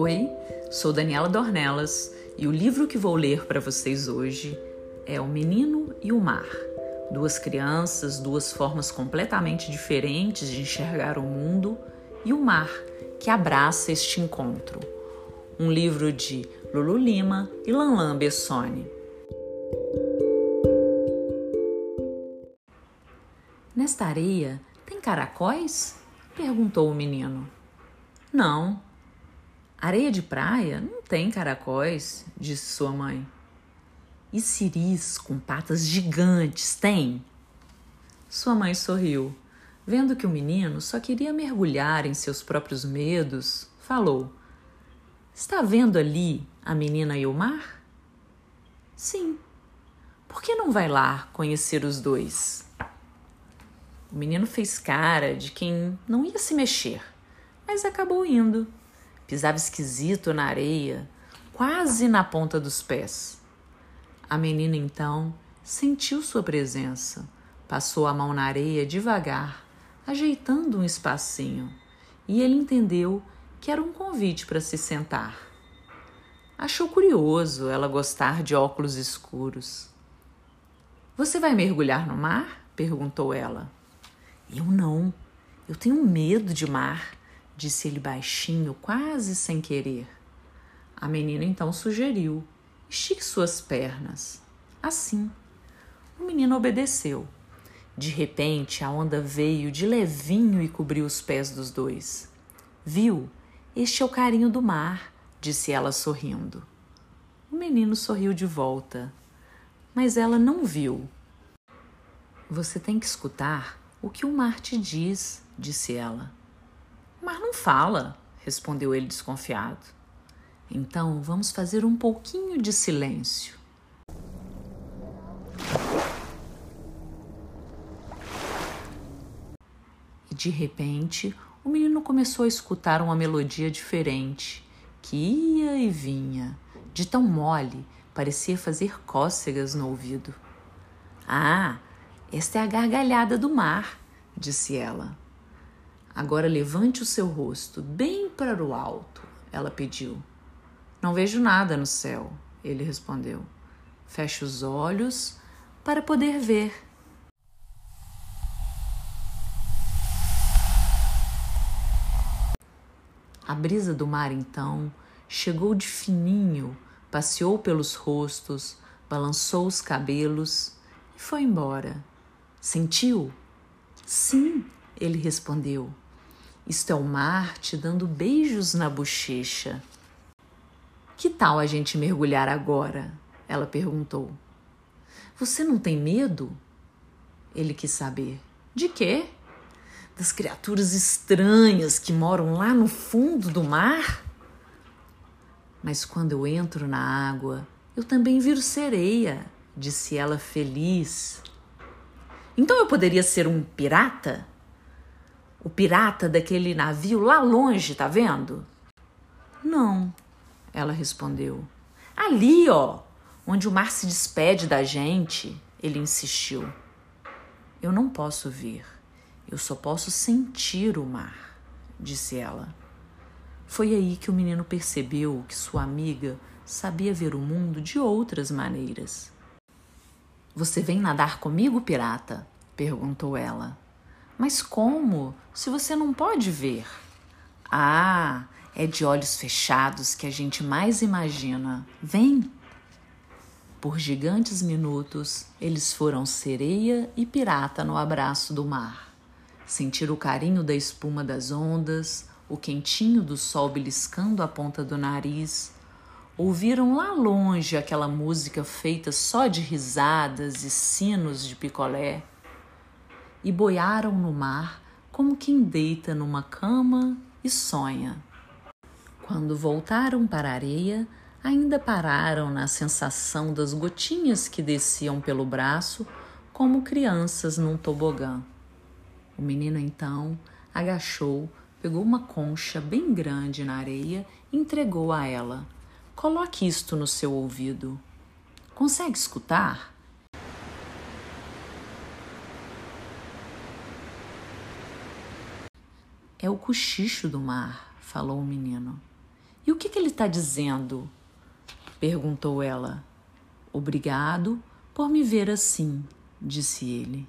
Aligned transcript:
Oi, 0.00 0.30
sou 0.70 0.92
Daniela 0.92 1.28
Dornelas 1.28 2.14
e 2.36 2.46
o 2.46 2.52
livro 2.52 2.86
que 2.86 2.96
vou 2.96 3.16
ler 3.16 3.46
para 3.46 3.58
vocês 3.58 4.06
hoje 4.06 4.56
é 5.04 5.20
O 5.20 5.26
Menino 5.26 5.92
e 6.00 6.12
o 6.12 6.20
Mar. 6.20 6.46
Duas 7.10 7.36
crianças, 7.36 8.20
duas 8.20 8.52
formas 8.52 8.92
completamente 8.92 9.72
diferentes 9.72 10.48
de 10.48 10.60
enxergar 10.60 11.18
o 11.18 11.22
mundo 11.22 11.76
e 12.24 12.32
o 12.32 12.38
mar 12.38 12.70
que 13.18 13.28
abraça 13.28 13.90
este 13.90 14.20
encontro. 14.20 14.78
Um 15.58 15.68
livro 15.68 16.12
de 16.12 16.48
Lulu 16.72 16.96
Lima 16.96 17.50
e 17.66 17.72
Lanlan 17.72 18.16
Bessone. 18.16 18.88
Nesta 23.74 24.04
areia 24.04 24.60
tem 24.86 25.00
caracóis? 25.00 25.96
perguntou 26.36 26.88
o 26.88 26.94
menino. 26.94 27.48
Não, 28.32 28.80
Areia 29.80 30.10
de 30.10 30.20
praia 30.20 30.80
não 30.80 31.00
tem 31.02 31.30
caracóis, 31.30 32.26
disse 32.36 32.66
sua 32.66 32.90
mãe. 32.90 33.24
E 34.32 34.40
ciris 34.40 35.16
com 35.16 35.38
patas 35.38 35.86
gigantes 35.86 36.74
tem? 36.74 37.24
Sua 38.28 38.56
mãe 38.56 38.74
sorriu. 38.74 39.32
Vendo 39.86 40.16
que 40.16 40.26
o 40.26 40.30
menino 40.30 40.80
só 40.80 40.98
queria 40.98 41.32
mergulhar 41.32 42.06
em 42.06 42.12
seus 42.12 42.42
próprios 42.42 42.84
medos, 42.84 43.68
falou: 43.80 44.32
Está 45.32 45.62
vendo 45.62 45.96
ali 45.96 46.44
a 46.64 46.74
menina 46.74 47.16
e 47.16 47.24
o 47.24 47.32
mar? 47.32 47.80
Sim. 48.96 49.38
Por 50.26 50.42
que 50.42 50.56
não 50.56 50.72
vai 50.72 50.88
lá 50.88 51.28
conhecer 51.32 51.84
os 51.84 52.00
dois? 52.00 52.68
O 54.10 54.16
menino 54.16 54.46
fez 54.46 54.76
cara 54.76 55.36
de 55.36 55.52
quem 55.52 55.96
não 56.08 56.24
ia 56.24 56.38
se 56.38 56.52
mexer, 56.52 57.00
mas 57.64 57.84
acabou 57.84 58.26
indo 58.26 58.66
pisava 59.28 59.58
esquisito 59.58 60.32
na 60.32 60.46
areia, 60.46 61.08
quase 61.52 62.08
na 62.08 62.24
ponta 62.24 62.58
dos 62.58 62.82
pés. 62.82 63.38
A 64.28 64.38
menina 64.38 64.74
então 64.74 65.34
sentiu 65.62 66.22
sua 66.22 66.42
presença, 66.42 67.28
passou 67.68 68.06
a 68.06 68.14
mão 68.14 68.32
na 68.32 68.44
areia 68.44 68.86
devagar, 68.86 69.62
ajeitando 70.06 70.78
um 70.78 70.84
espacinho, 70.84 71.70
e 72.26 72.40
ele 72.40 72.54
entendeu 72.54 73.22
que 73.60 73.70
era 73.70 73.82
um 73.82 73.92
convite 73.92 74.46
para 74.46 74.62
se 74.62 74.78
sentar. 74.78 75.36
Achou 76.56 76.88
curioso 76.88 77.68
ela 77.68 77.86
gostar 77.86 78.42
de 78.42 78.54
óculos 78.54 78.96
escuros. 78.96 79.90
Você 81.18 81.38
vai 81.38 81.54
mergulhar 81.54 82.06
no 82.06 82.16
mar? 82.16 82.64
perguntou 82.74 83.34
ela. 83.34 83.70
Eu 84.48 84.64
não. 84.64 85.12
Eu 85.68 85.76
tenho 85.76 86.02
medo 86.02 86.54
de 86.54 86.68
mar 86.68 87.17
disse 87.58 87.88
ele 87.88 87.98
baixinho, 87.98 88.72
quase 88.80 89.34
sem 89.34 89.60
querer. 89.60 90.06
A 90.96 91.08
menina 91.08 91.44
então 91.44 91.72
sugeriu: 91.72 92.44
estique 92.88 93.24
suas 93.24 93.60
pernas. 93.60 94.40
Assim. 94.80 95.28
O 96.20 96.24
menino 96.24 96.56
obedeceu. 96.56 97.26
De 97.96 98.10
repente, 98.10 98.84
a 98.84 98.90
onda 98.90 99.20
veio 99.20 99.72
de 99.72 99.86
levinho 99.86 100.62
e 100.62 100.68
cobriu 100.68 101.04
os 101.04 101.20
pés 101.20 101.50
dos 101.50 101.72
dois. 101.72 102.30
Viu? 102.86 103.28
Este 103.74 104.02
é 104.04 104.06
o 104.06 104.08
carinho 104.08 104.48
do 104.48 104.62
mar, 104.62 105.12
disse 105.40 105.72
ela 105.72 105.90
sorrindo. 105.90 106.64
O 107.50 107.56
menino 107.56 107.96
sorriu 107.96 108.32
de 108.32 108.46
volta, 108.46 109.12
mas 109.92 110.16
ela 110.16 110.38
não 110.38 110.64
viu. 110.64 111.08
Você 112.48 112.78
tem 112.78 113.00
que 113.00 113.06
escutar 113.06 113.80
o 114.00 114.08
que 114.08 114.24
o 114.24 114.32
mar 114.32 114.60
te 114.60 114.78
diz, 114.78 115.42
disse 115.58 115.94
ela. 115.94 116.37
Mas 117.20 117.40
não 117.40 117.52
fala, 117.52 118.16
respondeu 118.44 118.94
ele 118.94 119.06
desconfiado. 119.06 119.84
Então 120.70 121.20
vamos 121.22 121.50
fazer 121.50 121.84
um 121.84 121.96
pouquinho 121.96 122.60
de 122.60 122.72
silêncio. 122.72 123.56
E 130.30 130.34
de 130.34 130.50
repente, 130.50 131.34
o 131.64 131.68
menino 131.68 132.00
começou 132.02 132.44
a 132.44 132.48
escutar 132.48 133.02
uma 133.02 133.16
melodia 133.16 133.70
diferente, 133.70 134.66
que 135.02 135.16
ia 135.16 135.76
e 135.76 135.90
vinha, 135.90 136.58
de 136.92 137.06
tão 137.06 137.22
mole, 137.22 137.86
parecia 138.14 138.58
fazer 138.58 139.00
cócegas 139.04 139.74
no 139.74 139.88
ouvido. 139.88 140.34
Ah, 141.26 141.78
esta 142.32 142.58
é 142.58 142.62
a 142.62 142.66
gargalhada 142.66 143.38
do 143.38 143.54
mar, 143.54 143.98
disse 144.36 144.76
ela. 144.76 145.16
Agora 146.18 146.48
levante 146.48 147.00
o 147.00 147.06
seu 147.06 147.28
rosto 147.28 147.80
bem 147.80 148.28
para 148.28 148.60
o 148.60 148.74
alto, 148.74 149.22
ela 149.52 149.70
pediu. 149.70 150.20
Não 151.00 151.14
vejo 151.14 151.38
nada 151.38 151.76
no 151.76 151.86
céu, 151.86 152.32
ele 152.64 152.82
respondeu. 152.82 153.46
Feche 154.04 154.44
os 154.44 154.64
olhos 154.64 155.36
para 155.84 156.02
poder 156.02 156.40
ver. 156.40 156.74
A 163.46 163.54
brisa 163.54 163.94
do 163.94 164.04
mar 164.04 164.32
então 164.32 164.92
chegou 165.28 165.72
de 165.72 165.86
fininho, 165.86 166.76
passeou 167.12 167.60
pelos 167.60 167.94
rostos, 167.94 168.76
balançou 169.08 169.68
os 169.68 169.80
cabelos 169.80 170.72
e 171.16 171.20
foi 171.20 171.42
embora. 171.42 172.04
Sentiu? 172.60 173.32
Sim, 174.04 174.66
ele 175.00 175.16
respondeu. 175.16 175.94
Isto 176.68 176.92
é 176.92 176.94
o 176.94 177.02
mar 177.02 177.56
te 177.56 177.78
dando 177.78 178.06
beijos 178.06 178.74
na 178.74 178.90
bochecha. 178.90 179.82
Que 181.16 181.30
tal 181.30 181.58
a 181.58 181.64
gente 181.64 181.96
mergulhar 181.96 182.46
agora? 182.46 183.10
Ela 183.48 183.64
perguntou. 183.64 184.30
Você 185.38 185.64
não 185.64 185.78
tem 185.78 185.96
medo? 185.96 186.54
Ele 187.54 187.72
quis 187.72 187.90
saber. 187.90 188.38
De 188.74 188.86
quê? 188.86 189.24
Das 190.14 190.30
criaturas 190.30 190.92
estranhas 190.92 191.98
que 191.98 192.12
moram 192.12 192.52
lá 192.52 192.74
no 192.74 192.86
fundo 192.86 193.48
do 193.48 193.64
mar? 193.64 194.22
Mas 195.82 196.04
quando 196.04 196.32
eu 196.32 196.46
entro 196.46 196.86
na 196.86 197.30
água, 197.30 197.66
eu 197.96 198.04
também 198.04 198.40
viro 198.40 198.60
sereia, 198.60 199.46
disse 199.74 200.18
ela 200.18 200.38
feliz. 200.38 201.40
Então 202.58 202.76
eu 202.76 202.86
poderia 202.86 203.22
ser 203.22 203.46
um 203.46 203.62
pirata? 203.62 204.46
O 205.62 205.68
pirata 205.68 206.28
daquele 206.28 206.74
navio 206.74 207.20
lá 207.20 207.40
longe, 207.40 207.94
tá 207.94 208.06
vendo? 208.06 208.64
Não, 209.62 210.12
ela 210.72 210.92
respondeu. 210.92 211.64
Ali, 212.16 212.68
ó, 212.68 213.00
onde 213.46 213.68
o 213.68 213.72
mar 213.72 213.90
se 213.90 214.06
despede 214.06 214.66
da 214.66 214.82
gente, 214.82 215.60
ele 215.82 215.98
insistiu. 215.98 216.72
Eu 217.82 217.92
não 217.92 218.08
posso 218.08 218.50
ver, 218.50 218.84
eu 219.50 219.58
só 219.58 219.74
posso 219.74 220.10
sentir 220.10 220.98
o 220.98 221.04
mar, 221.04 221.58
disse 221.98 222.36
ela. 222.36 222.74
Foi 223.66 223.94
aí 223.94 224.16
que 224.16 224.30
o 224.30 224.34
menino 224.34 224.64
percebeu 224.64 225.44
que 225.46 225.54
sua 225.54 225.82
amiga 225.82 226.38
sabia 226.64 227.12
ver 227.12 227.34
o 227.34 227.38
mundo 227.38 227.80
de 227.80 227.98
outras 227.98 228.50
maneiras. 228.50 229.32
Você 230.54 230.82
vem 230.82 231.00
nadar 231.00 231.38
comigo, 231.38 231.80
pirata? 231.80 232.46
perguntou 232.74 233.36
ela. 233.36 233.76
Mas 234.38 234.62
como? 234.62 235.34
Se 235.52 235.68
você 235.68 235.96
não 235.96 236.14
pode 236.14 236.48
ver? 236.48 236.86
Ah, 237.68 238.44
é 238.72 238.86
de 238.86 239.04
olhos 239.04 239.36
fechados 239.36 240.14
que 240.14 240.28
a 240.28 240.30
gente 240.30 240.62
mais 240.62 241.02
imagina. 241.02 241.84
Vem! 242.00 242.48
Por 243.80 243.98
gigantes 243.98 244.62
minutos, 244.62 245.46
eles 245.60 245.92
foram 245.92 246.24
sereia 246.24 247.10
e 247.16 247.26
pirata 247.26 247.82
no 247.82 247.96
abraço 247.96 248.54
do 248.54 248.64
mar. 248.64 249.12
Sentir 249.66 250.08
o 250.08 250.16
carinho 250.16 250.62
da 250.62 250.74
espuma 250.74 251.24
das 251.24 251.50
ondas, 251.50 252.28
o 252.48 252.56
quentinho 252.56 253.22
do 253.22 253.36
sol 253.36 253.68
beliscando 253.68 254.40
a 254.40 254.46
ponta 254.46 254.84
do 254.84 254.96
nariz. 254.96 255.72
Ouviram 256.36 256.94
lá 256.94 257.12
longe 257.12 257.76
aquela 257.76 258.06
música 258.06 258.62
feita 258.62 259.10
só 259.10 259.48
de 259.48 259.60
risadas 259.60 260.62
e 260.62 260.70
sinos 260.70 261.44
de 261.44 261.56
picolé 261.56 262.22
e 263.48 263.52
boiaram 263.52 264.12
no 264.12 264.30
mar 264.30 264.78
como 265.10 265.34
quem 265.34 265.62
deita 265.62 266.14
numa 266.14 266.42
cama 266.42 267.16
e 267.42 267.48
sonha. 267.48 268.22
Quando 269.22 269.56
voltaram 269.56 270.26
para 270.26 270.50
a 270.50 270.52
areia, 270.52 271.08
ainda 271.42 271.78
pararam 271.78 272.50
na 272.50 272.66
sensação 272.66 273.54
das 273.54 273.72
gotinhas 273.72 274.48
que 274.48 274.60
desciam 274.60 275.18
pelo 275.18 275.46
braço, 275.46 276.06
como 276.52 276.82
crianças 276.82 277.56
num 277.56 277.78
tobogã. 277.78 278.42
O 279.38 279.40
menino 279.40 279.78
então 279.78 280.38
agachou, 280.74 281.50
pegou 281.80 282.02
uma 282.02 282.24
concha 282.24 282.82
bem 282.82 283.14
grande 283.14 283.64
na 283.64 283.76
areia 283.76 284.26
e 284.52 284.58
entregou 284.58 285.10
a 285.10 285.26
ela. 285.26 285.66
Coloque 286.14 286.66
isto 286.66 286.94
no 286.94 287.06
seu 287.06 287.32
ouvido. 287.32 287.98
Consegue 288.74 289.16
escutar? 289.16 289.97
É 296.40 296.48
o 296.48 296.56
cochicho 296.56 297.28
do 297.28 297.40
mar, 297.40 297.96
falou 298.00 298.38
o 298.38 298.44
menino. 298.44 299.00
E 299.66 299.72
o 299.72 299.76
que, 299.76 299.88
que 299.88 299.98
ele 299.98 300.08
está 300.08 300.26
dizendo? 300.26 301.10
perguntou 301.98 302.62
ela. 302.62 303.04
Obrigado 303.72 304.62
por 304.94 305.08
me 305.08 305.24
ver 305.24 305.50
assim, 305.50 306.04
disse 306.40 306.88
ele. 306.88 307.28